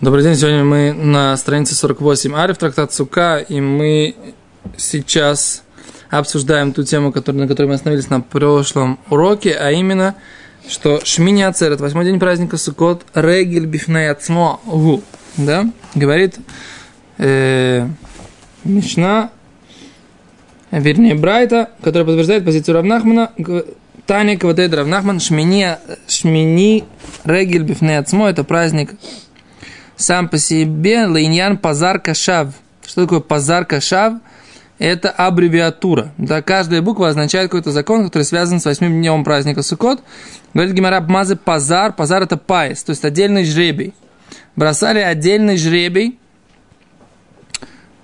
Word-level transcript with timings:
Добрый 0.00 0.24
день, 0.24 0.34
сегодня 0.34 0.64
мы 0.64 0.92
на 0.92 1.36
странице 1.36 1.76
48 1.76 2.34
Ариф, 2.34 2.58
трактат 2.58 2.92
Сука, 2.92 3.36
и 3.36 3.60
мы 3.60 4.16
сейчас 4.76 5.62
обсуждаем 6.10 6.72
ту 6.72 6.82
тему, 6.82 7.12
который, 7.12 7.36
на 7.36 7.46
которой 7.46 7.66
мы 7.66 7.74
остановились 7.74 8.10
на 8.10 8.20
прошлом 8.20 8.98
уроке, 9.08 9.52
а 9.52 9.70
именно, 9.70 10.16
что 10.68 11.00
Шмини 11.04 11.42
Ацерет, 11.42 11.80
восьмой 11.80 12.06
день 12.06 12.18
праздника 12.18 12.56
Сукот, 12.56 13.06
Регель 13.14 13.66
Бифней 13.66 14.10
Ацмо, 14.10 14.60
да, 15.36 15.70
говорит 15.94 16.38
э, 17.18 17.86
Мишна, 18.64 19.30
вернее, 20.72 21.14
Брайта, 21.14 21.70
который 21.82 22.04
подтверждает 22.04 22.44
позицию 22.44 22.74
Равнахмана, 22.74 23.30
Таня 24.06 24.36
Каватед 24.36 24.74
Равнахман, 24.74 25.20
Шмини, 25.20 25.76
שמיני 26.08 26.84
רגל 27.24 27.62
בפני 27.62 27.96
עצמו, 27.96 28.28
это 28.28 28.42
праздник 28.42 28.90
сам 29.96 30.28
по 30.28 30.38
себе 30.38 31.06
לעניין 31.06 31.56
פז"ר 31.56 32.00
קש"ב. 32.00 32.54
Что 32.84 33.02
такое 33.02 33.20
פז"ר 33.20 33.64
קש"ב? 33.64 34.14
Это 34.78 35.10
аббревиатура. 35.10 36.12
Да, 36.18 36.42
каждая 36.42 36.82
буква 36.82 37.08
означает 37.08 37.50
какой-то 37.50 37.70
закон, 37.70 38.04
который 38.04 38.24
связан 38.24 38.60
с 38.60 38.64
восьмым 38.64 38.92
днем 38.92 39.22
праздника 39.22 39.62
Суккот. 39.62 40.02
Говорит 40.52 40.74
Гемара 40.74 41.08
מה 41.08 41.22
זה 41.22 41.36
פז"ר. 41.36 41.92
פז"ר 41.92 42.22
это 42.22 42.36
פייס, 42.36 42.82
то 42.82 42.90
есть 42.90 43.04
отдельный 43.04 43.44
жребий. 43.44 43.94
Бросали 44.56 44.98
отдельный 44.98 45.56
жребий, 45.56 46.18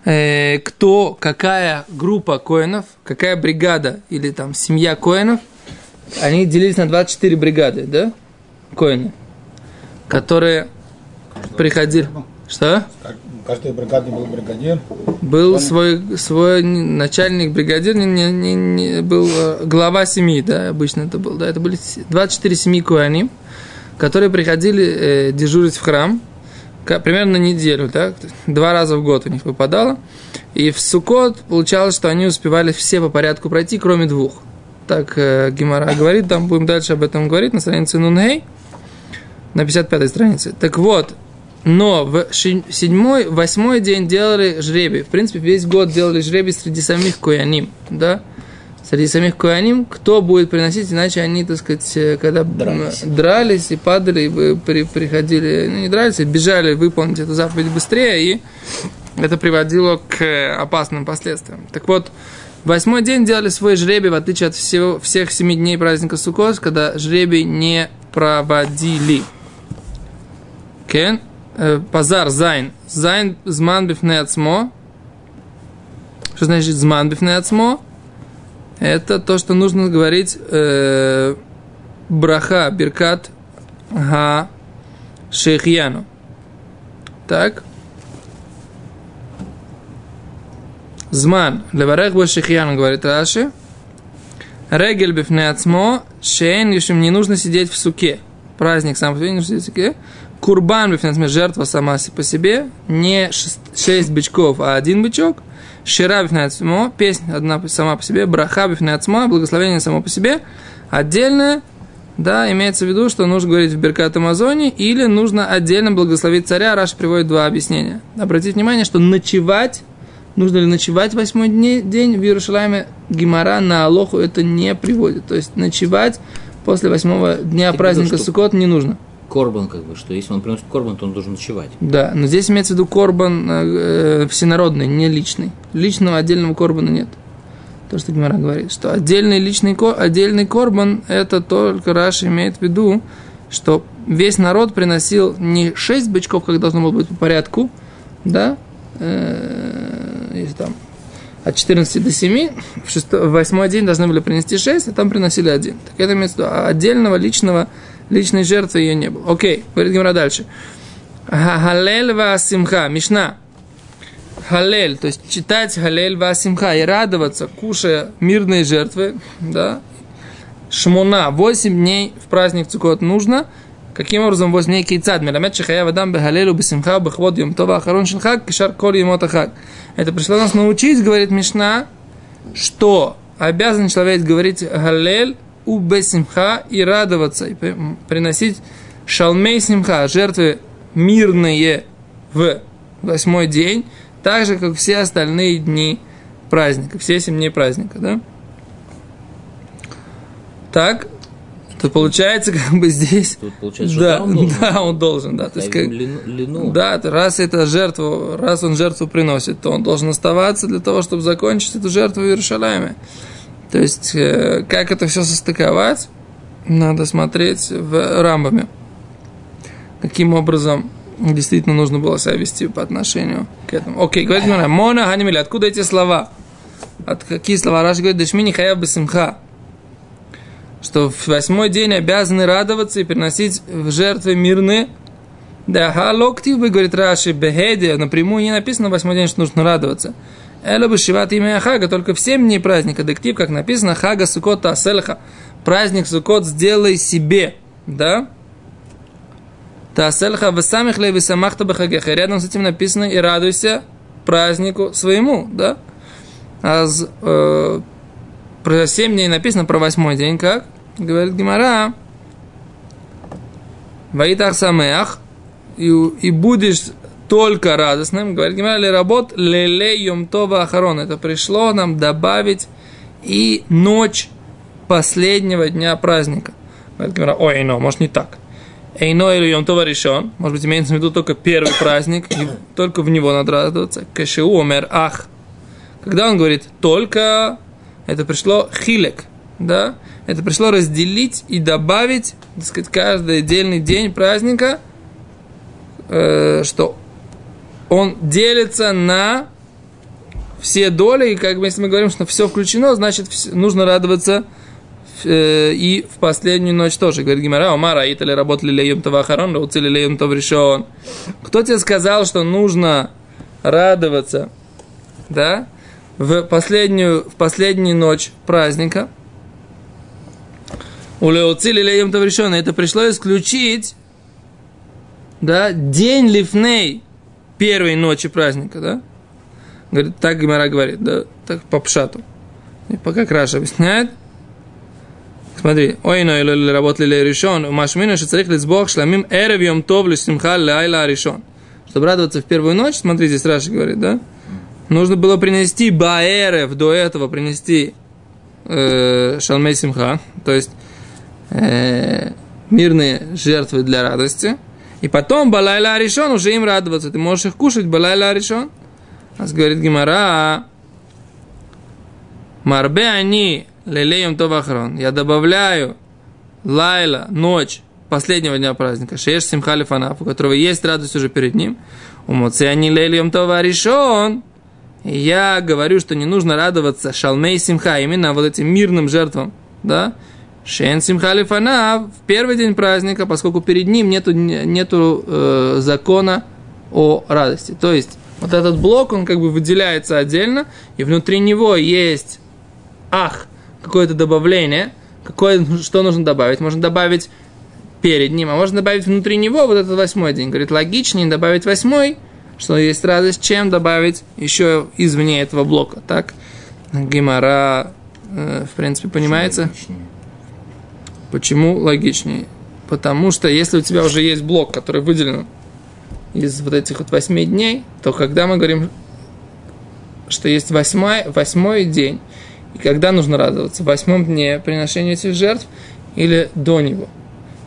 э, 0.04 0.58
кто, 0.58 1.16
какая 1.18 1.84
группа 1.88 2.38
коэнов, 2.38 2.86
какая 3.04 3.36
бригада 3.36 4.00
или 4.10 4.30
там 4.30 4.54
семья 4.54 4.96
коэнов, 4.96 5.40
они 6.20 6.46
делились 6.46 6.76
на 6.76 6.88
24 6.88 7.36
бригады, 7.36 7.82
да, 7.82 8.12
коины, 8.74 9.12
которые 10.08 10.68
приходили. 11.56 12.08
Что? 12.48 12.84
Каждой 13.46 13.72
бригаде 13.72 14.10
был 14.10 14.26
бригадир. 14.26 14.78
Был 15.22 15.58
свой, 15.60 16.02
свой 16.16 16.62
начальник 16.62 17.52
бригадир, 17.52 17.94
не, 17.96 18.06
не, 18.06 18.30
не, 18.30 18.54
не, 18.54 19.02
был 19.02 19.28
э, 19.28 19.64
глава 19.64 20.04
семьи, 20.06 20.40
да, 20.40 20.68
обычно 20.68 21.02
это 21.02 21.18
был. 21.18 21.36
Да, 21.36 21.48
это 21.48 21.58
были 21.58 21.78
24 22.10 22.54
семьи 22.54 22.80
куаним, 22.80 23.30
которые 23.98 24.30
приходили 24.30 24.84
э, 24.84 25.32
дежурить 25.32 25.76
в 25.76 25.80
храм, 25.80 26.20
примерно 26.84 27.32
на 27.38 27.42
неделю, 27.42 27.88
так, 27.88 28.14
два 28.46 28.72
раза 28.72 28.96
в 28.96 29.04
год 29.04 29.26
у 29.26 29.30
них 29.30 29.44
выпадало. 29.44 29.98
И 30.54 30.70
в 30.70 30.80
Сукот 30.80 31.38
получалось, 31.42 31.94
что 31.94 32.08
они 32.08 32.26
успевали 32.26 32.72
все 32.72 33.00
по 33.00 33.08
порядку 33.08 33.48
пройти, 33.48 33.78
кроме 33.78 34.06
двух. 34.06 34.34
Так 34.86 35.14
э, 35.16 35.50
Гимара 35.52 35.94
говорит, 35.94 36.28
там 36.28 36.48
будем 36.48 36.66
дальше 36.66 36.94
об 36.94 37.02
этом 37.02 37.28
говорить 37.28 37.52
на 37.52 37.60
странице 37.60 37.98
Нунхей, 37.98 38.44
на 39.54 39.64
55 39.64 40.08
странице. 40.08 40.54
Так 40.58 40.78
вот, 40.78 41.14
но 41.64 42.04
в 42.04 42.26
седьмой, 42.32 43.26
восьмой 43.28 43.80
день 43.80 44.08
делали 44.08 44.60
жребий. 44.60 45.02
В 45.02 45.08
принципе, 45.08 45.40
весь 45.40 45.66
год 45.66 45.92
делали 45.92 46.20
жребий 46.20 46.52
среди 46.52 46.80
самих 46.80 47.18
куяним, 47.18 47.68
да? 47.90 48.22
Среди 48.82 49.06
самих 49.06 49.36
куяним, 49.36 49.84
кто 49.84 50.22
будет 50.22 50.50
приносить, 50.50 50.90
иначе 50.92 51.20
они, 51.20 51.44
так 51.44 51.58
сказать, 51.58 51.96
э, 51.96 52.16
когда 52.16 52.42
дрались, 52.42 53.02
дрались 53.04 53.70
и 53.70 53.76
падали, 53.76 54.22
и 54.22 54.56
при, 54.56 54.82
приходили, 54.82 55.68
ну 55.70 55.78
не 55.80 55.88
дрались, 55.88 56.18
а 56.18 56.24
бежали 56.24 56.74
выполнить 56.74 57.20
эту 57.20 57.34
заповедь 57.34 57.68
быстрее, 57.68 58.22
и 58.24 58.40
это 59.16 59.36
приводило 59.36 60.00
к 60.08 60.56
опасным 60.58 61.04
последствиям. 61.04 61.66
Так 61.70 61.86
вот, 61.86 62.10
восьмой 62.64 63.02
день 63.02 63.24
делали 63.24 63.48
свой 63.48 63.76
жребий, 63.76 64.10
в 64.10 64.14
отличие 64.14 64.48
от 64.48 64.56
всего, 64.56 64.98
всех 64.98 65.30
семи 65.30 65.54
дней 65.54 65.78
праздника 65.78 66.16
Суккот, 66.16 66.58
когда 66.58 66.98
жребий 66.98 67.44
не 67.44 67.90
проводили. 68.12 69.22
כן? 70.90 71.20
Э, 71.56 71.80
פז"ר 71.92 72.30
זין. 72.30 72.72
זין 72.88 73.36
זמן 73.44 73.86
בפני 73.86 74.21
עצמו. 74.21 74.72
Что 76.34 76.46
значит 76.46 76.74
זמן 76.74 77.08
בפני 77.08 77.37
עצמו? 77.37 77.80
Это 78.80 79.20
то, 79.20 79.38
что 79.38 79.54
нужно 79.54 79.88
говорить 79.88 80.36
э, 80.36 81.36
ברכה, 82.08 82.68
ברכת, 82.72 83.30
ה, 83.92 84.48
שהחיינו. 85.30 86.06
Так. 87.28 87.62
Зман. 91.12 91.62
Леварех 91.72 92.14
бо 92.14 92.26
шейхьяну, 92.26 92.74
говорит 92.74 93.04
Раши. 93.04 93.52
Регель 94.70 95.12
бифнеацмо. 95.12 96.02
Шейн, 96.20 96.72
если 96.72 96.94
не 96.94 97.10
нужно 97.10 97.36
сидеть 97.36 97.70
в 97.70 97.76
суке. 97.76 98.18
Праздник 98.60 98.98
сам 98.98 99.14
по 99.14 99.20
себе. 99.42 99.94
Курбан, 100.38 100.98
жертва 101.28 101.64
сама 101.64 101.96
по 102.14 102.22
себе, 102.22 102.66
не 102.88 103.30
шесть 103.32 104.10
бычков, 104.10 104.60
а 104.60 104.74
один 104.74 105.02
бычок. 105.02 105.38
Шира 105.82 106.22
бифнецмо, 106.22 106.92
песня 106.94 107.36
одна 107.36 107.66
сама 107.68 107.96
по 107.96 108.02
себе, 108.02 108.26
браха 108.26 108.68
бифнецмо, 108.68 109.28
благословение 109.28 109.80
само 109.80 110.02
по 110.02 110.10
себе, 110.10 110.40
отдельное, 110.90 111.62
да, 112.18 112.52
имеется 112.52 112.84
в 112.84 112.88
виду, 112.88 113.08
что 113.08 113.24
нужно 113.24 113.48
говорить 113.48 113.72
в 113.72 113.78
Беркат 113.78 114.14
Амазоне 114.18 114.68
или 114.68 115.06
нужно 115.06 115.46
отдельно 115.46 115.92
благословить 115.92 116.46
царя. 116.46 116.74
Раш 116.74 116.94
приводит 116.94 117.28
два 117.28 117.46
объяснения. 117.46 118.02
Обратите 118.18 118.52
внимание, 118.52 118.84
что 118.84 118.98
ночевать, 118.98 119.80
нужно 120.36 120.58
ли 120.58 120.66
ночевать 120.66 121.14
восьмой 121.14 121.48
день 121.48 122.18
в 122.18 122.22
Иерусалиме, 122.22 122.88
Гимара 123.08 123.60
на 123.60 123.86
Алоху 123.86 124.18
это 124.18 124.42
не 124.42 124.74
приводит. 124.74 125.24
То 125.24 125.34
есть 125.34 125.56
ночевать 125.56 126.20
после 126.64 126.90
восьмого 126.90 127.36
дня 127.36 127.72
праздника 127.72 128.18
Суккот 128.18 128.52
не 128.52 128.66
нужно 128.66 128.98
корбан, 129.30 129.68
как 129.68 129.84
бы, 129.84 129.96
что 129.96 130.12
если 130.12 130.34
он 130.34 130.42
приносит 130.42 130.64
корбан, 130.70 130.96
то 130.96 131.06
он 131.06 131.12
должен 131.12 131.32
ночевать. 131.32 131.70
Да, 131.80 132.12
но 132.14 132.26
здесь 132.26 132.50
имеется 132.50 132.74
в 132.74 132.76
виду 132.76 132.86
корбан 132.86 133.46
э, 133.48 134.26
всенародный, 134.28 134.86
не 134.86 135.08
личный. 135.08 135.52
Личного 135.72 136.18
отдельного 136.18 136.52
корбана 136.54 136.90
нет. 136.90 137.08
То, 137.90 137.98
что 137.98 138.12
Гимара 138.12 138.36
говорит, 138.36 138.70
что 138.70 138.92
отдельный 138.92 139.38
личный 139.38 139.74
отдельный 139.74 140.46
корбан, 140.46 141.02
это 141.08 141.40
только 141.40 141.92
Раш 141.92 142.22
имеет 142.24 142.58
в 142.58 142.62
виду, 142.62 143.00
что 143.48 143.84
весь 144.06 144.38
народ 144.38 144.74
приносил 144.74 145.34
не 145.38 145.74
шесть 145.74 146.10
бычков, 146.10 146.44
как 146.44 146.60
должно 146.60 146.82
было 146.82 146.90
быть 146.90 147.08
по 147.08 147.14
порядку, 147.14 147.70
да, 148.24 148.58
э, 148.98 150.32
если 150.34 150.54
там 150.54 150.74
от 151.44 151.56
14 151.56 152.02
до 152.02 152.10
7, 152.10 152.50
в, 152.84 152.90
6, 152.90 153.12
в 153.12 153.30
8 153.30 153.68
день 153.68 153.86
должны 153.86 154.06
были 154.06 154.20
принести 154.20 154.58
6, 154.58 154.88
а 154.88 154.92
там 154.92 155.10
приносили 155.10 155.48
один. 155.48 155.76
Так 155.86 155.94
это 155.98 156.14
в 156.14 156.18
виду 156.18 156.44
отдельного 156.46 157.16
личного 157.16 157.68
личной 158.10 158.44
жертвы 158.44 158.80
ее 158.80 158.94
не 158.94 159.08
было. 159.10 159.32
Окей, 159.32 159.64
говорит 159.74 159.92
Гимара 159.92 160.12
дальше. 160.12 160.44
Халель 161.28 162.12
ва 162.12 162.36
симха, 162.38 162.88
Мишна. 162.88 163.36
Халель, 164.48 164.96
то 164.96 165.06
есть 165.06 165.28
читать 165.30 165.74
Халель 165.74 166.16
ва 166.16 166.34
симха 166.34 166.74
и 166.74 166.82
радоваться, 166.82 167.46
кушая 167.46 168.10
мирные 168.20 168.64
жертвы, 168.64 169.16
да. 169.40 169.80
Шмуна, 170.70 171.30
8 171.30 171.72
дней 171.72 172.12
в 172.24 172.28
праздник 172.28 172.68
Цукот 172.68 173.00
нужно. 173.00 173.46
Каким 174.00 174.22
образом 174.22 174.50
8 174.50 174.66
дней 174.66 174.82
кейцад? 174.82 175.20
Мирамет 175.20 175.54
шахая 175.54 175.84
вадам 175.84 176.10
бехалелю 176.10 176.54
бесимха 176.54 176.98
бехвод 177.00 177.36
йом 177.36 177.52
това 177.52 177.76
ахарон 177.76 178.06
шелхак 178.06 178.46
кишар 178.46 178.72
кол 178.72 178.94
емота 178.94 179.28
хак. 179.28 179.50
Это 179.94 180.10
пришло 180.10 180.38
нас 180.38 180.54
научить, 180.54 181.04
говорит 181.04 181.30
Мишна, 181.30 181.86
что 182.54 183.18
обязан 183.38 183.88
человек 183.88 184.22
говорить 184.22 184.66
Галель 184.66 185.36
у 185.66 185.78
бесимха 185.78 186.64
и 186.70 186.82
радоваться, 186.82 187.44
и 187.44 187.54
приносить 188.08 188.62
шалмей 189.04 189.60
симха, 189.60 190.08
жертвы 190.08 190.60
мирные 190.94 191.84
в 192.32 192.62
восьмой 193.02 193.48
день, 193.48 193.84
так 194.22 194.46
же, 194.46 194.56
как 194.56 194.76
все 194.76 194.96
остальные 194.96 195.58
дни 195.58 196.00
праздника, 196.48 196.98
все 196.98 197.20
семь 197.20 197.36
дней 197.36 197.50
праздника, 197.50 197.98
да? 197.98 198.20
Так, 200.72 201.06
то 201.80 201.88
получается, 201.88 202.52
как 202.52 202.78
бы 202.78 202.90
здесь... 202.90 203.36
Тут 203.40 203.54
получается, 203.54 203.98
да, 203.98 204.16
что 204.16 204.24
он 204.24 204.34
должен. 204.34 204.56
Да, 204.60 204.82
он 204.82 204.98
должен, 204.98 205.36
да. 205.36 205.48
То 205.48 205.60
есть, 205.60 205.70
как, 205.70 205.88
лину. 205.88 206.70
да, 206.72 207.00
раз 207.02 207.40
это 207.40 207.64
жертву, 207.66 208.36
раз 208.36 208.62
он 208.62 208.76
жертву 208.76 209.06
приносит, 209.06 209.60
то 209.60 209.70
он 209.70 209.82
должен 209.82 210.10
оставаться 210.10 210.66
для 210.66 210.80
того, 210.80 211.02
чтобы 211.02 211.22
закончить 211.22 211.76
эту 211.76 211.88
жертву 211.88 212.22
в 212.22 212.26
Иерушалайме. 212.26 212.96
То 213.70 213.78
есть, 213.78 214.14
э, 214.14 214.64
как 214.68 214.90
это 214.90 215.06
все 215.06 215.22
состыковать, 215.22 216.08
надо 216.66 217.06
смотреть 217.06 217.70
в 217.70 218.22
рамбами. 218.22 218.66
Каким 220.02 220.34
образом 220.34 220.90
действительно 221.18 221.74
нужно 221.74 221.98
было 221.98 222.18
себя 222.18 222.34
вести 222.34 222.66
по 222.66 222.82
отношению 222.82 223.46
к 223.66 223.74
этому. 223.74 224.02
Окей, 224.02 224.26
говорит 224.26 224.46
Мона, 224.46 225.06
Ханимили, 225.06 225.38
откуда 225.38 225.68
эти 225.68 225.82
слова? 225.82 226.30
От 227.06 227.24
какие 227.24 227.56
слова? 227.56 227.82
Раш 227.82 227.98
говорит, 227.98 228.16
Дешмини 228.16 228.52
Хаяв 228.52 228.78
Бесимха. 228.78 229.38
Что 230.82 231.10
в 231.10 231.28
восьмой 231.28 231.68
день 231.68 231.92
обязаны 231.92 232.46
радоваться 232.46 233.00
и 233.00 233.04
приносить 233.04 233.62
в 233.66 233.90
жертвы 233.90 234.34
мирные. 234.34 234.88
Да, 235.66 235.92
халоктив, 235.92 236.58
говорит 236.58 236.94
Раши, 236.94 237.32
бехеде, 237.32 237.96
напрямую 237.96 238.42
не 238.42 238.50
написано 238.50 238.88
в 238.88 238.92
восьмой 238.92 239.14
день, 239.14 239.28
что 239.28 239.40
нужно 239.40 239.62
радоваться. 239.62 240.14
Эла 240.64 240.88
бы 240.88 240.98
шиват 240.98 241.32
имя 241.32 241.60
Хага, 241.60 241.88
только 241.88 242.14
в 242.14 242.20
семь 242.20 242.42
дней 242.42 242.60
праздника, 242.60 243.02
дектив, 243.02 243.34
как 243.36 243.50
написано, 243.50 243.94
Хага 243.94 244.26
Сукота 244.26 244.70
Аселха, 244.70 245.18
праздник 245.64 246.06
Сукот 246.06 246.44
сделай 246.44 246.96
себе, 246.96 247.54
да? 247.86 248.28
Тасельха 249.94 250.50
весамих 250.50 250.98
лей 250.98 251.12
весамахта 251.12 251.64
бахагеха. 251.64 252.14
Рядом 252.14 252.40
с 252.40 252.44
этим 252.44 252.62
написано 252.62 253.04
и 253.04 253.16
радуйся 253.16 253.82
празднику 254.24 254.92
своему, 254.92 255.48
да? 255.52 255.78
А 256.62 256.86
э, 257.22 257.80
про 258.62 258.86
7 258.86 259.12
дней 259.12 259.28
написано 259.28 259.64
про 259.64 259.78
восьмой 259.78 260.16
день, 260.16 260.38
как? 260.38 260.66
Говорит 260.98 261.34
Гимара. 261.34 261.94
Ваитах 264.12 264.54
самеах. 264.54 265.18
И, 265.76 265.88
и 265.88 266.30
будешь 266.30 266.84
только 267.28 267.76
радостным. 267.76 268.34
Говорит 268.34 268.56
Гимара, 268.56 268.78
ли 268.78 268.90
работ 268.90 269.32
леле 269.36 270.02
юмтова 270.04 270.62
ахарон. 270.62 271.00
Это 271.00 271.16
пришло 271.16 271.72
нам 271.72 271.98
добавить 271.98 272.68
и 273.22 273.64
ночь 273.68 274.28
последнего 274.88 275.68
дня 275.70 275.96
праздника. 275.96 276.52
Говорит 276.98 277.16
Гимара, 277.16 277.34
ой, 277.34 277.62
но, 277.62 277.78
может 277.78 278.00
не 278.00 278.08
так. 278.08 278.38
Эйно 278.98 279.32
или 279.34 279.46
Йом 279.46 279.64
решен. 279.64 280.32
Может 280.38 280.58
быть, 280.58 280.66
имеется 280.66 280.92
в 280.92 280.96
виду 280.96 281.10
только 281.10 281.34
первый 281.34 281.72
праздник, 281.78 282.26
и 282.30 282.48
только 282.76 283.02
в 283.02 283.08
него 283.08 283.32
надо 283.32 283.52
радоваться. 283.52 284.04
Кашиу 284.12 284.60
омер 284.60 284.88
ах. 284.90 285.26
Когда 286.02 286.28
он 286.28 286.36
говорит 286.36 286.64
только, 286.80 287.58
это 288.12 288.24
пришло 288.24 288.68
хилек, 288.72 289.24
да? 289.58 289.96
Это 290.26 290.42
пришло 290.42 290.70
разделить 290.70 291.44
и 291.48 291.58
добавить, 291.58 292.34
так 292.56 292.64
сказать, 292.64 292.90
каждый 292.90 293.38
отдельный 293.38 293.80
день 293.80 294.12
праздника, 294.12 294.80
э, 296.08 296.62
что 296.64 296.96
он 297.88 298.16
делится 298.20 298.92
на 298.92 299.48
все 300.60 300.90
доли, 300.90 301.30
и 301.30 301.36
как 301.36 301.58
бы 301.58 301.66
если 301.66 301.82
мы 301.82 301.88
говорим, 301.88 302.10
что 302.10 302.26
все 302.26 302.48
включено, 302.48 302.94
значит 302.94 303.28
нужно 303.52 303.84
радоваться 303.84 304.44
Э, 305.24 305.72
и 305.72 306.02
в 306.02 306.18
последнюю 306.18 306.74
ночь 306.74 306.96
тоже. 306.96 307.22
Говорит 307.22 307.42
Гимара, 307.42 307.72
Омара, 307.72 308.10
Итали 308.12 308.32
работали 308.32 308.70
леем 308.70 309.02
тавахарон, 309.02 309.56
уцили 309.56 309.88
леем 309.88 310.16
решен. 310.32 310.86
Кто 311.42 311.62
тебе 311.62 311.78
сказал, 311.78 312.24
что 312.24 312.42
нужно 312.42 313.10
радоваться, 313.62 314.50
да, 315.28 315.66
в 316.20 316.42
последнюю, 316.42 317.24
в 317.24 317.34
последнюю 317.34 317.96
ночь 317.96 318.30
праздника? 318.44 319.08
У 321.18 321.30
Леоцили 321.30 321.80
леем 321.80 322.12
решен. 322.12 322.52
Это 322.52 322.74
пришло 322.74 323.08
исключить, 323.08 323.94
да, 325.40 325.72
день 325.72 326.28
лифней 326.28 327.02
первой 327.56 327.96
ночи 327.96 328.28
праздника, 328.28 328.80
да? 328.80 329.02
Говорит, 329.90 330.16
так 330.18 330.38
Гимара 330.38 330.68
говорит, 330.68 331.02
да, 331.02 331.24
так 331.46 331.62
по 331.62 331.80
пшату. 331.80 332.20
И 332.90 332.98
пока 332.98 333.24
Краша 333.24 333.56
объясняет, 333.56 334.10
Смотри, 335.58 335.96
ой, 336.04 336.24
но 336.24 336.38
или 336.38 336.70
работали 336.70 337.16
ли 337.16 337.24
решен, 337.24 337.70
машмину, 337.70 338.16
что 338.16 338.26
царих 338.26 338.48
лизбог 338.48 338.88
шламим 338.88 339.26
эрев 339.28 339.60
йом 339.60 339.82
тов 339.82 340.06
лишимха 340.06 340.56
лайла 340.56 341.06
решен. 341.06 341.42
Чтобы 341.88 342.06
радоваться 342.06 342.40
в 342.40 342.44
первую 342.46 342.74
ночь, 342.74 342.96
смотри, 342.96 343.28
здесь 343.28 343.44
Раши 343.44 343.70
говорит, 343.70 344.00
да? 344.00 344.20
Нужно 344.90 345.14
было 345.16 345.36
принести 345.36 345.90
баэрев, 345.90 346.74
до 346.74 346.92
этого 346.92 347.28
принести 347.28 347.94
э, 348.64 349.38
шалмей 349.40 349.76
симха, 349.76 350.18
то 350.44 350.50
есть 350.50 350.70
э, 351.50 352.32
мирные 352.70 353.28
жертвы 353.34 353.84
для 353.84 354.02
радости. 354.02 354.56
И 355.00 355.06
потом 355.06 355.52
балайла 355.52 355.96
решен, 355.96 356.32
уже 356.32 356.52
им 356.52 356.64
радоваться. 356.64 357.12
Ты 357.12 357.18
можешь 357.18 357.46
их 357.46 357.54
кушать, 357.54 357.86
балайла 357.86 358.32
решен. 358.32 358.68
Нас 359.38 359.52
говорит 359.52 359.78
Гимара, 359.78 360.64
Марбе 362.64 363.06
они 363.06 363.68
лелеем 363.86 364.36
то 364.36 364.48
вахрон. 364.48 364.98
Я 364.98 365.12
добавляю 365.12 365.96
лайла, 366.64 367.28
ночь 367.30 367.82
последнего 368.08 368.58
дня 368.58 368.74
праздника, 368.74 369.16
шеш 369.16 369.44
симхали 369.44 369.84
фанаф, 369.84 370.20
у 370.20 370.24
которого 370.24 370.52
есть 370.52 370.84
радость 370.84 371.14
уже 371.14 371.28
перед 371.28 371.54
ним. 371.54 371.78
У 372.26 372.34
они 372.34 372.90
лелеем 372.90 373.30
то 373.30 373.46
варишон. 373.46 374.42
Я 375.04 375.60
говорю, 375.60 376.00
что 376.00 376.14
не 376.14 376.26
нужно 376.26 376.56
радоваться 376.56 377.12
шалмей 377.12 377.58
симха, 377.58 378.00
именно 378.00 378.34
вот 378.34 378.44
этим 378.44 378.66
мирным 378.66 379.08
жертвам, 379.08 379.52
да, 379.82 380.14
Шен 380.64 381.00
Симхали 381.00 381.42
Фанав 381.42 382.08
в 382.08 382.26
первый 382.26 382.56
день 382.56 382.74
праздника, 382.74 383.26
поскольку 383.26 383.60
перед 383.60 383.88
ним 383.88 384.10
нету, 384.10 384.32
нету 384.32 385.24
э, 385.26 385.76
закона 385.80 386.44
о 386.92 387.24
радости. 387.28 387.74
То 387.80 387.92
есть 387.92 388.18
вот 388.40 388.52
этот 388.52 388.78
блок, 388.78 389.12
он 389.12 389.24
как 389.24 389.40
бы 389.40 389.50
выделяется 389.50 390.18
отдельно, 390.18 390.66
и 390.96 391.04
внутри 391.04 391.38
него 391.38 391.76
есть 391.76 392.40
ах, 393.10 393.46
какое-то 393.82 394.14
добавление, 394.14 394.92
какое, 395.24 395.64
что 395.82 396.02
нужно 396.02 396.24
добавить? 396.24 396.60
Можно 396.60 396.80
добавить 396.80 397.30
перед 398.02 398.32
ним, 398.32 398.50
а 398.50 398.56
можно 398.56 398.76
добавить 398.76 399.06
внутри 399.06 399.36
него 399.36 399.66
вот 399.66 399.76
этот 399.76 399.96
восьмой 399.96 400.32
день. 400.34 400.50
Говорит, 400.50 400.70
логичнее 400.70 401.26
добавить 401.26 401.64
восьмой, 401.64 402.16
что 402.60 402.76
есть 402.76 403.04
радость, 403.04 403.40
чем 403.40 403.70
добавить 403.70 404.22
еще 404.36 404.86
извне 404.98 405.40
этого 405.40 405.64
блока. 405.64 406.02
Так, 406.06 406.34
Гимара, 406.92 407.92
э, 408.30 408.66
в 408.70 408.76
принципе, 408.76 409.08
понимается. 409.08 409.62
Логичнее? 409.62 409.98
Почему 411.32 411.78
логичнее? 411.78 412.44
Потому 412.88 413.30
что 413.30 413.48
если 413.48 413.78
у 413.78 413.80
тебя 413.80 414.04
уже 414.04 414.20
есть 414.20 414.42
блок, 414.42 414.74
который 414.74 415.00
выделен 415.00 415.46
из 416.34 416.60
вот 416.60 416.74
этих 416.74 416.98
вот 416.98 417.10
восьми 417.10 417.46
дней, 417.46 417.82
то 418.02 418.12
когда 418.12 418.46
мы 418.46 418.58
говорим, 418.58 418.90
что 420.28 420.48
есть 420.48 420.70
восьмой, 420.70 421.28
восьмой 421.30 421.86
день, 421.86 422.20
и 422.74 422.78
когда 422.78 423.10
нужно 423.10 423.38
радоваться? 423.38 423.82
В 423.82 423.86
восьмом 423.86 424.26
дне 424.26 424.58
приношения 424.58 425.14
этих 425.14 425.34
жертв 425.34 425.66
или 426.14 426.50
до 426.54 426.82
него? 426.82 427.08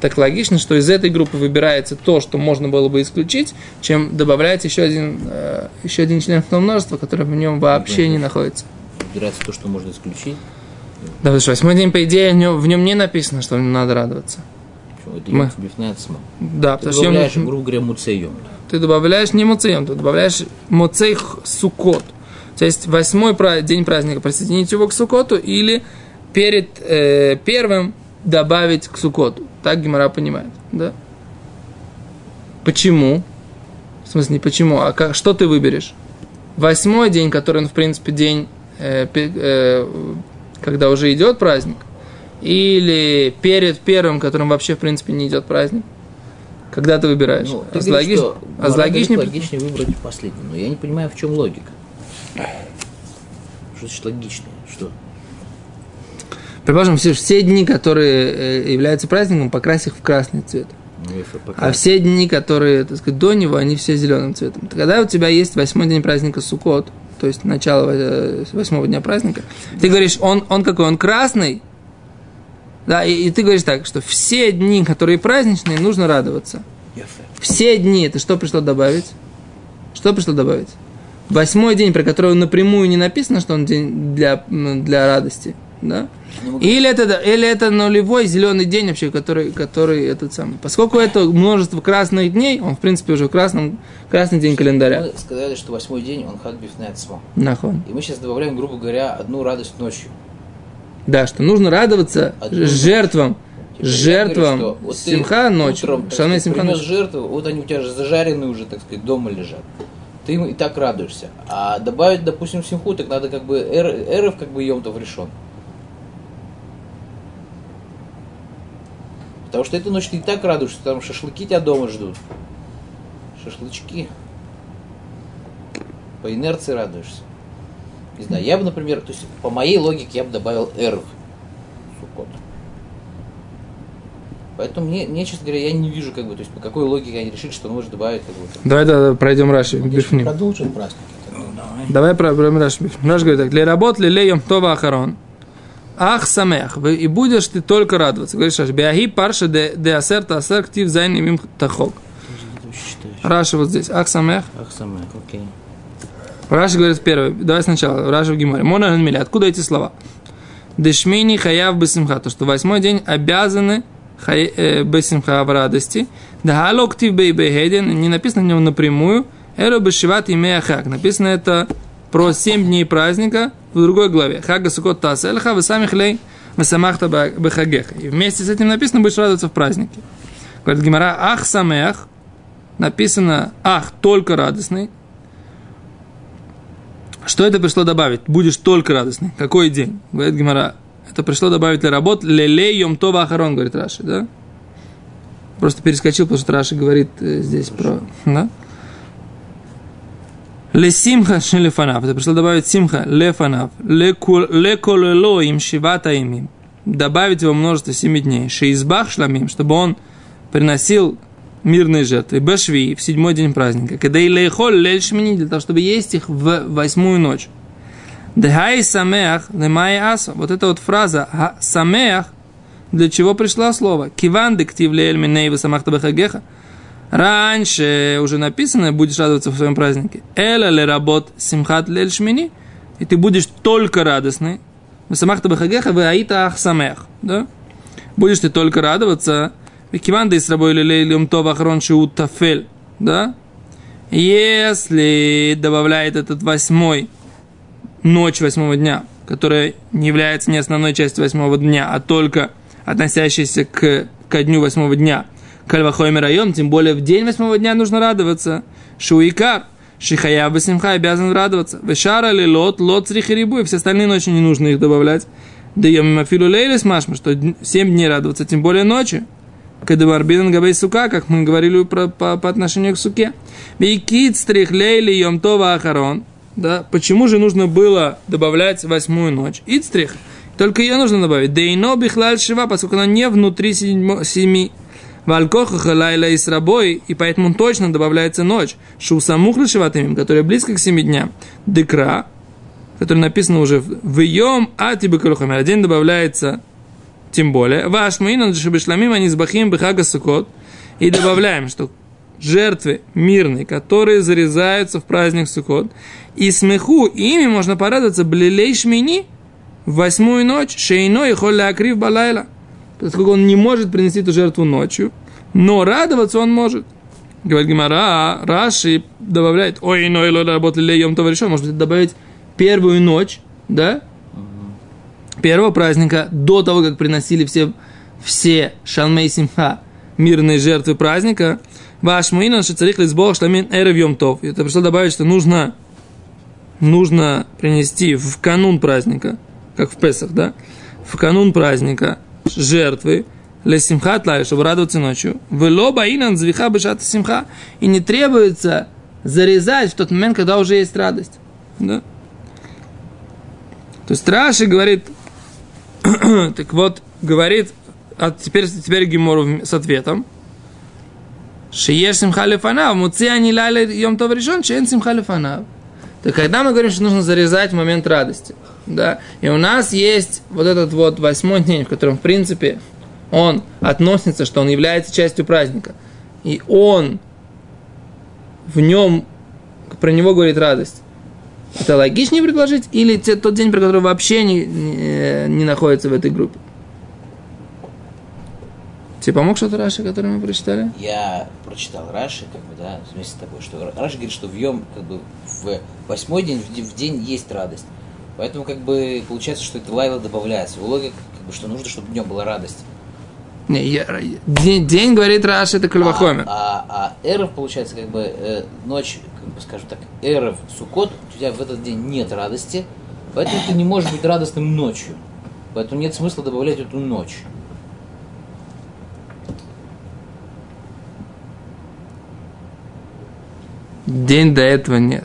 Так 0.03 0.17
логично, 0.17 0.57
что 0.57 0.75
из 0.75 0.89
этой 0.89 1.09
группы 1.09 1.37
выбирается 1.37 1.95
то, 1.95 2.19
что 2.19 2.37
можно 2.37 2.67
было 2.67 2.89
бы 2.89 3.01
исключить, 3.01 3.55
чем 3.79 4.17
добавляется 4.17 4.67
еще 4.67 4.81
один, 4.81 5.17
э, 5.31 5.69
еще 5.83 6.03
один 6.03 6.19
член 6.19 6.43
множества, 6.51 6.97
который 6.97 7.25
в 7.25 7.29
нем 7.29 7.61
вообще 7.61 8.09
не 8.09 8.17
находится. 8.17 8.65
Выбирается 9.13 9.39
то, 9.45 9.53
что 9.53 9.69
можно 9.69 9.91
исключить? 9.91 10.35
Да, 11.01 11.07
потому 11.29 11.39
что 11.39 11.51
восьмой 11.51 11.75
день, 11.75 11.93
по 11.93 12.03
идее, 12.03 12.33
в 12.33 12.35
нем, 12.35 12.59
в 12.59 12.67
нем 12.67 12.83
не 12.83 12.95
написано, 12.95 13.41
что 13.41 13.55
надо 13.55 13.93
радоваться. 13.93 14.39
Это 15.05 15.31
Мы... 15.31 15.49
Да, 16.41 16.75
ты 16.75 16.87
потому 16.87 17.03
добавляешь, 17.03 17.31
что... 17.31 17.39
грубо 17.39 17.63
говоря, 17.63 17.79
муцейом. 17.79 18.31
Ты 18.69 18.79
добавляешь 18.79 19.31
не 19.31 19.45
муцейом, 19.45 19.85
ты 19.85 19.95
добавляешь 19.95 20.43
муцей 20.67 21.15
сукот. 21.45 22.03
То 22.57 22.65
есть 22.65 22.87
восьмой 22.87 23.37
день 23.61 23.85
праздника 23.85 24.19
присоединить 24.19 24.69
его 24.73 24.85
к 24.89 24.91
Сукоту 24.91 25.37
или 25.37 25.81
перед 26.33 26.81
э, 26.81 27.37
первым 27.45 27.93
добавить 28.23 28.87
к 28.87 28.97
Сукоту. 28.97 29.43
Так 29.61 29.81
Гимара 29.81 30.09
понимает, 30.09 30.49
да? 30.71 30.93
Почему? 32.63 33.23
В 34.05 34.09
смысле, 34.09 34.35
не 34.35 34.39
почему, 34.39 34.79
а 34.81 34.93
как, 34.93 35.15
что 35.15 35.33
ты 35.33 35.47
выберешь? 35.47 35.93
Восьмой 36.57 37.09
день, 37.09 37.31
который, 37.31 37.61
ну, 37.61 37.67
в 37.67 37.71
принципе, 37.71 38.11
день, 38.11 38.47
э, 38.79 39.07
э, 39.13 39.87
когда 40.61 40.89
уже 40.89 41.11
идет 41.13 41.39
праздник, 41.39 41.77
или 42.41 43.33
перед 43.41 43.79
первым, 43.79 44.19
которым 44.19 44.49
вообще, 44.49 44.75
в 44.75 44.79
принципе, 44.79 45.13
не 45.13 45.27
идет 45.27 45.45
праздник? 45.45 45.83
Когда 46.71 46.97
ты 46.97 47.07
выбираешь? 47.07 47.49
Ну, 47.49 47.63
ты 47.71 47.79
а 47.79 47.81
говоришь, 47.83 47.93
логич... 47.93 48.17
что 48.17 48.37
а 48.59 48.69
логичнее... 48.69 49.19
логичнее 49.19 49.61
выбрать 49.61 49.95
последний. 49.97 50.43
Но 50.49 50.55
я 50.55 50.69
не 50.69 50.75
понимаю, 50.75 51.09
в 51.09 51.15
чем 51.15 51.31
логика. 51.31 51.71
Что 52.35 53.87
значит 53.87 54.05
логичнее? 54.05 54.49
Что? 54.71 54.91
Предположим, 56.65 56.97
все, 56.97 57.13
все 57.13 57.41
дни, 57.41 57.65
которые 57.65 58.33
э, 58.33 58.71
являются 58.71 59.07
праздником, 59.07 59.49
покрась 59.49 59.87
их 59.87 59.95
в 59.95 60.01
красный 60.01 60.41
цвет. 60.41 60.67
Ну, 61.05 61.23
а 61.57 61.73
все 61.73 61.99
дни, 61.99 62.29
которые, 62.29 62.85
так 62.85 62.97
сказать, 62.97 63.19
до 63.19 63.33
него, 63.33 63.57
они 63.57 63.75
все 63.75 63.97
зеленым 63.97 64.33
цветом. 64.33 64.69
Когда 64.69 65.01
у 65.01 65.05
тебя 65.05 65.27
есть 65.27 65.55
восьмой 65.55 65.87
день 65.87 66.01
праздника 66.01 66.39
Суккот, 66.39 66.87
то 67.19 67.27
есть 67.27 67.43
начало 67.43 67.91
э, 67.93 68.45
восьмого 68.53 68.87
дня 68.87 69.01
праздника, 69.01 69.41
ты 69.81 69.89
говоришь, 69.89 70.17
он, 70.21 70.45
он 70.47 70.63
какой, 70.63 70.85
он 70.85 70.97
красный, 70.97 71.61
да, 72.87 73.03
и, 73.03 73.13
и 73.13 73.31
ты 73.31 73.43
говоришь 73.43 73.63
так, 73.63 73.85
что 73.85 73.99
все 73.99 74.53
дни, 74.53 74.85
которые 74.85 75.17
праздничные, 75.17 75.79
нужно 75.79 76.07
радоваться. 76.07 76.63
Все 77.39 77.77
дни, 77.77 78.05
это 78.05 78.19
что 78.19 78.37
пришло 78.37 78.61
добавить? 78.61 79.05
Что 79.93 80.13
пришло 80.13 80.33
добавить? 80.33 80.69
восьмой 81.29 81.75
день, 81.75 81.93
про 81.93 82.03
который 82.03 82.33
напрямую 82.35 82.87
не 82.89 82.97
написано, 82.97 83.39
что 83.39 83.53
он 83.53 83.65
день 83.65 84.15
для, 84.15 84.43
для 84.47 85.07
радости, 85.07 85.55
да? 85.89 86.07
Или 86.59 86.89
это, 86.89 87.03
или 87.03 87.47
это 87.47 87.69
нулевой 87.69 88.25
зеленый 88.25 88.65
день 88.65 88.87
вообще, 88.87 89.11
который, 89.11 89.51
который 89.51 90.05
этот 90.07 90.33
самый. 90.33 90.57
Поскольку 90.61 90.97
это 90.97 91.21
множество 91.21 91.81
красных 91.81 92.33
дней, 92.33 92.59
он 92.59 92.75
в 92.75 92.79
принципе 92.79 93.13
уже 93.13 93.25
в 93.25 93.29
красном, 93.29 93.79
красный 94.09 94.39
день 94.39 94.55
календаря. 94.55 95.01
Мы 95.01 95.13
сказали, 95.17 95.55
что 95.55 95.71
восьмой 95.71 96.01
день 96.01 96.25
он 96.25 96.37
хак 96.39 96.55
бифнецмо. 96.55 97.21
Нахон. 97.35 97.83
И 97.87 97.93
мы 97.93 98.01
сейчас 98.01 98.17
добавляем, 98.17 98.55
грубо 98.55 98.77
говоря, 98.77 99.13
одну 99.13 99.43
радость 99.43 99.79
ночью. 99.79 100.09
Да, 101.05 101.27
что 101.27 101.43
нужно 101.43 101.69
радоваться 101.69 102.33
одну 102.39 102.65
жертвам. 102.65 103.35
Типа, 103.77 103.85
жертвам 103.87 104.59
говорю, 104.59 104.77
вот 104.81 104.97
симха 104.97 105.49
ночью. 105.49 106.05
Шаны 106.15 106.39
симха 106.39 106.63
ночью. 106.63 106.83
жертву, 106.83 107.27
вот 107.27 107.47
они 107.47 107.61
у 107.61 107.63
тебя 107.63 107.81
же 107.81 107.91
зажаренные 107.91 108.49
уже, 108.49 108.65
так 108.65 108.81
сказать, 108.81 109.03
дома 109.03 109.31
лежат 109.31 109.61
ты 110.25 110.33
им 110.33 110.45
и 110.45 110.53
так 110.53 110.77
радуешься. 110.77 111.27
А 111.47 111.79
добавить, 111.79 112.23
допустим, 112.23 112.63
симху, 112.63 112.93
так 112.93 113.07
надо 113.07 113.29
как 113.29 113.43
бы 113.43 113.59
эр, 113.59 113.87
эров 113.87 114.37
как 114.37 114.49
бы 114.49 114.63
емтов 114.63 114.97
решен. 114.97 115.27
Потому 119.53 119.65
что 119.65 119.77
эта 119.77 119.91
ночь 119.91 120.09
ты 120.09 120.17
и 120.17 120.19
так 120.19 120.43
радуешься, 120.43 120.79
там 120.83 120.99
шашлыки 120.99 121.45
тебя 121.45 121.59
дома 121.59 121.87
ждут. 121.87 122.15
Шашлычки. 123.43 124.09
По 126.23 126.33
инерции 126.33 126.71
радуешься. 126.71 127.21
Не 128.17 128.25
знаю, 128.25 128.43
я 128.43 128.57
бы, 128.57 128.63
например, 128.63 129.01
то 129.01 129.11
есть 129.11 129.27
по 129.43 129.51
моей 129.51 129.77
логике 129.77 130.09
я 130.13 130.23
бы 130.23 130.31
добавил 130.31 130.71
эрв. 130.75 131.03
Суккот. 131.99 132.25
Поэтому 134.57 134.87
мне, 134.87 135.05
мне, 135.05 135.23
честно 135.23 135.45
говоря, 135.45 135.67
я 135.67 135.71
не 135.71 135.91
вижу, 135.91 136.13
как 136.13 136.27
бы, 136.27 136.33
то 136.33 136.39
есть 136.39 136.51
по 136.51 136.59
какой 136.59 136.85
логике 136.85 137.19
они 137.19 137.29
решили, 137.29 137.51
что 137.51 137.69
нужно 137.69 137.91
добавить 137.91 138.23
как 138.25 138.33
бы. 138.33 138.47
Давай 138.63 138.85
да, 138.85 139.13
пройдем 139.13 139.51
Раши. 139.51 139.77
Бифним. 139.77 140.25
Продолжим 140.25 140.71
праздники. 140.71 141.03
Давай 141.89 142.15
про 142.15 142.33
про 142.33 142.49
Раши. 142.49 142.89
Раши 143.03 143.23
говорит 143.23 143.39
так. 143.39 143.49
Для 143.51 143.65
работ 143.65 143.99
лелеем 143.99 144.41
това 144.41 144.71
ахарон. 144.71 145.15
Ах 145.97 146.25
самех. 146.25 146.77
И 146.77 147.07
будешь 147.07 147.47
ты 147.47 147.61
только 147.61 147.97
радоваться. 147.97 148.37
Говоришь. 148.37 148.57
Биахи 148.59 149.07
парша 149.07 149.47
де 149.47 149.73
де 149.75 149.93
асер 149.95 150.23
та 150.23 150.37
асер 150.37 150.63
ктив 150.63 150.87
зайн 150.89 151.15
имим 151.17 151.39
тахок. 151.57 151.93
Раши 153.21 153.57
вот 153.57 153.69
здесь. 153.69 153.89
Ах 153.89 154.07
самех. 154.07 154.43
Ах, 154.59 154.67
самое, 154.71 155.05
окей. 155.27 155.41
Раши 156.49 156.77
говорит 156.77 157.01
первое. 157.01 157.29
Давай 157.29 157.63
сначала. 157.63 158.09
Раши 158.11 158.33
в 158.33 158.37
Гиморе. 158.37 158.63
Мона 158.63 158.95
Нмили. 158.97 159.17
Откуда 159.17 159.47
эти 159.47 159.61
слова? 159.61 159.91
Дешмини 160.77 161.37
хаяв 161.37 161.77
бесимха. 161.77 162.19
То, 162.19 162.29
что 162.29 162.45
восьмой 162.45 162.79
день 162.79 163.01
обязаны 163.05 163.83
хай- 164.19 164.51
э, 164.55 164.83
бесимха 164.83 165.43
в 165.43 165.51
радости. 165.51 166.07
Да 166.43 166.53
галоктив 166.71 167.13
бейбейхеден. 167.13 168.01
Не 168.01 168.09
написано 168.09 168.43
в 168.43 168.47
нем 168.47 168.63
напрямую. 168.63 169.25
Эро 169.55 169.79
бешиват 169.79 170.29
имея 170.29 170.61
хак. 170.61 170.85
Написано 170.87 171.27
это 171.27 171.67
про 172.13 172.31
семь 172.31 172.63
дней 172.63 172.85
праздника 172.85 173.51
в 173.73 173.81
другой 173.81 174.07
главе. 174.07 174.39
Хага 174.39 174.69
сукот 174.69 175.01
тасельха, 175.01 175.55
вы 175.55 175.63
сами 175.63 175.87
хлей, 175.87 176.19
вы 176.55 176.63
самахта 176.63 177.07
бехагеха. 177.07 177.95
И 177.95 178.07
вместе 178.07 178.43
с 178.43 178.49
этим 178.49 178.67
написано, 178.67 179.01
будешь 179.01 179.17
радоваться 179.17 179.47
в 179.47 179.51
празднике. 179.51 179.99
Говорит 180.63 180.83
Гимара, 180.83 181.17
ах 181.19 181.43
самех, 181.43 182.07
написано 182.77 183.51
ах, 183.63 183.91
только 183.99 184.35
радостный. 184.35 184.91
Что 187.25 187.47
это 187.47 187.59
пришло 187.59 187.83
добавить? 187.83 188.21
Будешь 188.27 188.57
только 188.57 188.93
радостный. 188.93 189.31
Какой 189.35 189.71
день? 189.71 189.99
Говорит 190.11 190.35
Гимара. 190.35 190.75
Это 191.09 191.23
пришло 191.23 191.49
добавить 191.49 191.79
для 191.79 191.89
работ. 191.89 192.23
Лелей 192.23 192.77
йом 192.77 192.95
това 192.95 193.23
ахарон, 193.23 193.55
говорит 193.55 193.75
Раши, 193.75 194.03
да? 194.03 194.27
Просто 195.59 195.81
перескочил, 195.81 196.27
потому 196.27 196.39
что 196.39 196.51
Раши 196.51 196.75
говорит 196.75 197.09
э, 197.21 197.41
здесь 197.41 197.69
про... 197.69 198.01
Да? 198.25 198.49
Лесимха 200.73 201.39
шелефанав. 201.39 202.03
Это 202.03 202.15
пришло 202.15 202.33
добавить 202.33 202.65
симха 202.65 203.03
лефанав. 203.05 203.69
Леколело 203.83 205.39
им 205.41 205.59
шивата 205.59 206.11
им. 206.11 206.49
Добавить 206.85 207.43
его 207.43 207.53
множество 207.53 207.93
семи 207.93 208.19
дней. 208.21 208.49
Шеизбах 208.49 209.09
шламим, 209.11 209.47
чтобы 209.49 209.75
он 209.75 209.95
приносил 210.51 211.17
мирные 211.63 212.03
жертвы. 212.03 212.39
Башви 212.39 212.95
в 212.95 213.01
седьмой 213.01 213.35
день 213.35 213.53
праздника. 213.53 213.97
Когда 213.97 214.19
и 214.19 214.27
лейхоль 214.27 214.75
лель 214.75 215.01
шмини, 215.01 215.37
для 215.37 215.47
того, 215.47 215.59
чтобы 215.59 215.79
есть 215.79 216.15
их 216.15 216.27
в 216.27 216.65
восьмую 216.67 217.19
ночь. 217.19 217.47
Дехай 218.35 218.81
самеах 218.81 219.49
лемай 219.53 219.97
аса. 219.97 220.33
Вот 220.35 220.49
эта 220.49 220.65
вот 220.67 220.79
фраза 220.79 221.29
«ха- 221.31 221.55
самеах, 221.59 222.25
для 222.91 223.09
чего 223.09 223.35
пришло 223.35 223.71
слово? 223.73 224.09
Киван 224.09 224.57
дектив 224.57 224.91
лель 224.91 225.17
миней 225.17 225.55
самахта 225.55 225.91
бехагеха. 225.91 226.41
Раньше 227.13 228.17
уже 228.23 228.39
написано, 228.39 228.91
будешь 228.91 229.19
радоваться 229.19 229.51
в 229.51 229.55
своем 229.55 229.75
празднике. 229.75 230.23
Эла 230.35 230.71
ле 230.71 230.83
работ 230.83 231.31
симхат 231.37 231.87
лель 231.87 232.09
шмини. 232.09 232.49
И 232.97 233.05
ты 233.05 233.17
будешь 233.17 233.45
только 233.45 234.03
радостный. 234.03 234.59
Самахта 235.11 235.47
бехагеха 235.47 235.91
вы 235.91 236.07
аита 236.07 236.47
ах 236.47 236.57
самех. 236.57 237.05
Да? 237.21 237.45
Будешь 238.17 238.39
ты 238.39 238.49
только 238.49 238.81
радоваться. 238.81 239.53
Киван 239.91 240.29
да 240.29 240.37
и 240.37 240.39
с 240.39 240.49
рабой 240.49 240.73
лелейлем 240.73 241.27
то 241.27 241.43
вахрон 241.43 241.81
шиу 241.81 242.07
тафель. 242.07 242.65
Да? 242.97 243.35
Если 244.09 245.55
добавляет 245.55 246.15
этот 246.15 246.41
восьмой 246.41 247.09
ночь 248.01 248.41
восьмого 248.41 248.75
дня, 248.75 249.03
которая 249.27 249.75
не 249.91 250.07
является 250.07 250.49
не 250.49 250.57
основной 250.57 250.95
частью 250.95 251.23
восьмого 251.23 251.59
дня, 251.59 251.91
а 251.91 251.99
только 251.99 252.49
относящейся 252.85 253.65
к, 253.65 254.07
ко 254.29 254.43
дню 254.43 254.61
восьмого 254.61 254.95
дня, 254.95 255.27
Кальвахойми 255.67 256.19
район, 256.19 256.53
тем 256.53 256.69
более 256.69 256.93
в 256.93 257.01
день 257.01 257.25
восьмого 257.25 257.57
дня 257.57 257.73
нужно 257.73 257.99
радоваться. 257.99 258.63
Шуикар, 258.97 259.63
Шихая 259.99 260.49
Басимха 260.49 260.91
обязан 260.91 261.31
радоваться. 261.31 261.79
Вешара 261.81 262.31
ли 262.31 262.45
лот, 262.45 262.81
лот 262.81 263.09
рибу, 263.11 263.59
и 263.59 263.63
все 263.63 263.77
остальные 263.77 264.07
ночи 264.07 264.29
не 264.29 264.41
нужно 264.41 264.67
их 264.67 264.79
добавлять. 264.79 265.25
Да 265.75 265.87
ем 265.87 266.15
мафилу 266.15 266.47
лейли 266.47 266.77
смашма, 266.77 267.15
что 267.15 267.33
семь 267.61 267.91
дней 267.91 268.07
радоваться, 268.07 268.45
тем 268.45 268.61
более 268.61 268.83
ночи. 268.83 269.23
Кадабарбин 269.85 270.51
габей 270.51 270.73
сука, 270.73 271.09
как 271.09 271.29
мы 271.29 271.43
говорили 271.43 271.83
про, 271.83 272.07
по, 272.07 272.37
по 272.37 272.49
отношению 272.49 272.93
к 272.93 272.97
суке. 272.97 273.33
Бейкит 273.79 274.37
стрих 274.37 274.71
лейли 274.71 275.11
йом 275.11 275.39
това 275.39 275.73
ахарон. 275.73 276.23
Да, 276.55 276.85
почему 276.91 277.27
же 277.27 277.39
нужно 277.39 277.67
было 277.67 278.19
добавлять 278.27 278.83
восьмую 278.83 279.31
ночь? 279.31 279.61
Ицтрих. 279.65 280.15
Только 280.57 280.81
ее 280.81 280.97
нужно 280.97 281.21
добавить. 281.21 281.53
Дейно 281.53 281.95
бихлаль 281.95 282.39
шива, 282.39 282.67
поскольку 282.67 282.95
она 282.95 283.05
не 283.05 283.27
внутри 283.27 283.73
семи. 283.73 284.71
Валькоха 285.25 285.93
лайла 285.93 286.29
и 286.29 286.37
с 286.37 286.47
рабой, 286.47 287.01
и 287.07 287.13
поэтому 287.13 287.53
точно 287.53 287.91
добавляется 287.91 288.43
ночь. 288.43 288.75
Шусамухла 288.99 289.67
шиватымим, 289.67 290.15
которая 290.15 290.43
близко 290.43 290.73
к 290.73 290.79
семи 290.79 291.03
дням. 291.03 291.31
Декра, 291.65 292.27
который 292.99 293.19
написано 293.19 293.59
уже 293.59 293.79
в 293.79 294.19
йом 294.19 294.71
атибы 294.77 295.19
калухамер. 295.19 295.55
Один 295.55 295.81
добавляется 295.81 296.61
тем 297.31 297.51
более. 297.51 297.87
Ваш 297.87 298.19
муинан 298.19 298.53
шабишламим 298.53 299.13
они 299.13 299.29
сбахим 299.29 299.69
бехага 299.69 300.03
сукот. 300.03 300.47
И 300.99 301.09
добавляем, 301.09 301.69
что 301.69 301.89
жертвы 302.39 303.01
мирные, 303.13 303.65
которые 303.65 304.21
зарезаются 304.21 304.99
в 304.99 305.05
праздник 305.05 305.47
Сукот, 305.47 305.91
и 306.35 306.51
смеху, 306.51 307.05
ими 307.07 307.47
можно 307.47 307.75
порадоваться 307.75 308.23
блилей 308.23 308.75
шмини 308.75 309.25
в 309.85 309.95
восьмую 309.95 310.45
ночь, 310.45 310.77
шейно 310.77 311.29
и 311.29 311.33
холля 311.33 311.69
акрив 311.69 311.97
балайла. 311.97 312.47
Поскольку 312.99 313.31
он 313.31 313.47
не 313.47 313.55
может 313.55 313.91
принести 313.91 314.21
эту 314.21 314.31
жертву 314.31 314.63
ночью, 314.63 315.11
но 315.53 315.83
радоваться 315.83 316.39
он 316.39 316.51
может. 316.51 316.85
Говорит 317.43 317.67
Гимара, 317.67 318.39
Раши 318.43 319.03
добавляет, 319.19 319.79
ой, 319.81 320.07
но 320.07 320.25
и 320.25 320.31
работали 320.31 320.85
лейом 320.85 321.15
то 321.15 321.27
решен, 321.27 321.49
может 321.49 321.65
быть, 321.65 321.77
добавить 321.77 322.11
первую 322.55 323.01
ночь, 323.01 323.41
да, 323.67 324.01
первого 325.41 325.71
праздника, 325.71 326.29
до 326.31 326.63
того, 326.63 326.81
как 326.81 326.97
приносили 326.97 327.43
все, 327.45 327.73
все 328.23 328.73
шалмей 328.85 329.27
симха, 329.27 329.81
мирные 330.17 330.57
жертвы 330.57 330.95
праздника, 330.95 331.59
ваш 332.01 332.31
муинан 332.31 332.63
шицарих 332.63 332.97
лизбох 332.97 333.35
шламин 333.35 333.67
эрев 333.71 333.95
йом 333.95 334.15
тов. 334.15 334.43
Это 334.43 334.63
пришло 334.63 334.81
добавить, 334.81 335.11
что 335.11 335.25
нужно, 335.25 335.75
нужно 336.79 337.45
принести 337.59 338.15
в 338.15 338.37
канун 338.39 338.79
праздника, 338.79 339.37
как 339.75 339.91
в 339.91 339.97
Песах, 339.97 340.31
да, 340.31 340.53
в 341.05 341.17
канун 341.17 341.51
праздника 341.51 342.19
жертвы, 342.45 343.25
лесимхат 343.63 344.27
лай, 344.27 344.43
чтобы 344.43 344.63
радоваться 344.63 344.99
ночью. 344.99 345.39
Вело 345.49 345.91
баинан 345.91 346.37
звиха 346.37 346.69
бешат 346.69 347.01
симха. 347.01 347.45
И 347.79 347.87
не 347.87 347.99
требуется 347.99 348.87
зарезать 349.23 349.91
в 349.91 349.95
тот 349.95 350.11
момент, 350.11 350.35
когда 350.35 350.57
уже 350.57 350.75
есть 350.75 350.95
радость. 350.95 351.39
Да? 351.79 352.01
То 354.07 354.11
есть 354.11 354.27
Раши 354.27 354.65
говорит, 354.65 355.05
так 356.03 356.73
вот, 356.73 357.01
говорит, 357.21 357.71
а 358.17 358.31
теперь, 358.31 358.67
теперь 358.67 359.05
Гимору 359.05 359.61
с 359.63 359.73
ответом. 359.73 360.25
Шиеш 361.71 362.17
симха 362.17 362.45
лефанав, 362.45 362.95
муци 362.95 363.27
ани 363.27 363.53
лайле 363.53 363.99
йом 363.99 364.17
тов 364.17 364.31
решен, 364.31 364.61
чен 364.61 364.85
симха 364.85 365.13
лефанав. 365.13 365.63
Так 366.23 366.35
когда 366.35 366.63
мы 366.63 366.71
говорим, 366.71 366.89
что 366.89 367.03
нужно 367.03 367.21
зарезать 367.21 367.73
момент 367.73 368.07
радости, 368.07 368.55
да, 368.87 369.19
и 369.41 369.49
у 369.49 369.57
нас 369.57 369.91
есть 369.91 370.41
вот 370.49 370.65
этот 370.65 370.93
вот 370.93 371.19
восьмой 371.19 371.59
день, 371.59 371.83
в 371.83 371.89
котором, 371.89 372.17
в 372.17 372.21
принципе, 372.21 372.79
он 373.29 373.61
относится, 373.81 374.45
что 374.45 374.61
он 374.61 374.69
является 374.69 375.13
частью 375.13 375.43
праздника, 375.45 375.93
и 376.45 376.61
он 376.67 377.19
в 378.73 378.79
нем, 378.79 379.25
про 379.99 380.11
него 380.11 380.33
говорит 380.33 380.57
радость. 380.57 381.01
Это 381.77 381.97
логичнее 381.97 382.43
предложить 382.43 382.87
или 382.91 383.17
тот 383.17 383.55
день, 383.55 383.71
про 383.71 383.81
который 383.81 384.01
вообще 384.01 384.43
не, 384.43 384.65
не, 384.65 385.45
не 385.49 385.65
находится 385.65 386.07
в 386.07 386.13
этой 386.13 386.31
группе? 386.31 386.57
Тебе 389.23 389.35
помог 389.35 389.55
что-то 389.55 389.77
Раши, 389.77 390.03
который 390.03 390.31
мы 390.31 390.41
прочитали? 390.41 390.91
Я 390.99 391.47
прочитал 391.63 392.11
Раши, 392.11 392.43
как 392.51 392.59
бы, 392.63 392.75
да, 392.77 392.99
вместе 393.13 393.31
с 393.31 393.39
тобой, 393.39 393.61
что 393.61 393.77
Раши 393.95 394.15
говорит, 394.15 394.33
что 394.33 394.47
в 394.47 394.53
Йом, 394.53 394.83
как 394.93 395.05
бы, 395.05 395.21
в 395.45 395.79
восьмой 396.09 396.43
день, 396.43 396.59
в 396.59 396.93
день, 396.93 397.21
в 397.21 397.23
есть 397.23 397.49
радость. 397.49 397.85
Поэтому, 398.35 398.65
как 398.65 398.79
бы, 398.79 399.23
получается, 399.25 399.63
что 399.63 399.77
это 399.77 399.93
лайла 399.93 400.19
добавляется. 400.19 400.81
У 400.81 400.87
логика, 400.87 401.15
как 401.37 401.47
бы, 401.47 401.53
что 401.53 401.69
нужно, 401.69 401.87
чтобы 401.87 402.09
днем 402.09 402.25
была 402.25 402.43
радость. 402.43 402.79
Не, 403.69 403.85
я- 403.85 404.05
день, 404.45 404.87
день, 404.87 405.13
говорит 405.13 405.45
Раши, 405.45 405.77
это 405.77 405.87
Кальвахомер. 405.87 406.43
А, 406.45 406.85
а, 406.89 407.13
а 407.23 407.25
эров, 407.25 407.51
получается, 407.51 407.95
как 407.95 408.09
бы, 408.09 408.23
э, 408.23 408.63
ночь, 408.85 409.19
как 409.39 409.53
бы, 409.53 409.61
скажем 409.61 409.87
так, 409.87 409.99
эров, 410.21 410.57
сукот, 410.77 411.11
у 411.33 411.37
тебя 411.37 411.53
в 411.53 411.61
этот 411.61 411.81
день 411.81 412.07
нет 412.07 412.33
радости, 412.33 412.83
поэтому 413.33 413.61
ты 413.69 413.73
не 413.73 413.85
можешь 413.85 414.11
быть 414.11 414.25
радостным 414.25 414.75
ночью. 414.75 415.15
Поэтому 415.73 416.01
нет 416.01 416.13
смысла 416.13 416.43
добавлять 416.43 416.79
эту 416.79 416.97
ночь. 416.97 417.37
День 424.05 424.53
до 424.53 424.61
этого 424.61 424.97
нет. 424.97 425.23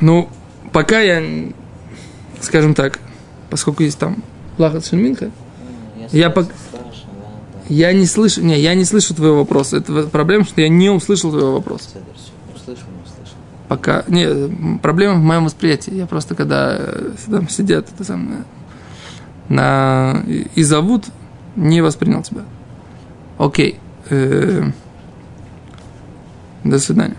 Ну, 0.00 0.28
пока 0.72 1.00
я, 1.00 1.22
скажем 2.40 2.74
так, 2.74 2.98
поскольку 3.50 3.84
есть 3.84 3.98
там 3.98 4.24
Лахат 4.58 4.84
Шельминха, 4.84 5.30
Я 6.10 6.28
да. 6.28 6.46
я 7.68 7.92
не 7.92 8.06
слышу, 8.06 8.42
не, 8.42 8.58
я 8.58 8.74
не 8.74 8.84
слышу 8.84 9.14
твоего 9.14 9.38
вопроса. 9.38 9.76
Это 9.76 10.08
проблема, 10.08 10.44
что 10.44 10.60
я 10.60 10.68
не 10.68 10.90
услышал 10.90 11.30
твоего 11.30 11.52
вопроса. 11.52 11.88
Пока. 13.68 14.04
Не, 14.08 14.78
проблема 14.78 15.14
в 15.14 15.22
моем 15.22 15.44
восприятии. 15.44 15.94
Я 15.94 16.06
просто, 16.06 16.34
когда 16.34 16.76
э, 16.78 17.12
там 17.30 17.48
сидят 17.48 17.86
это 17.94 18.04
самое, 18.04 18.44
на, 19.52 20.22
зовут, 20.62 21.04
не 21.56 21.82
воспринял 21.82 22.22
тебя. 22.22 22.42
Окей. 23.38 23.78
Э, 24.08 24.70
до 26.64 26.78
свидания. 26.78 27.16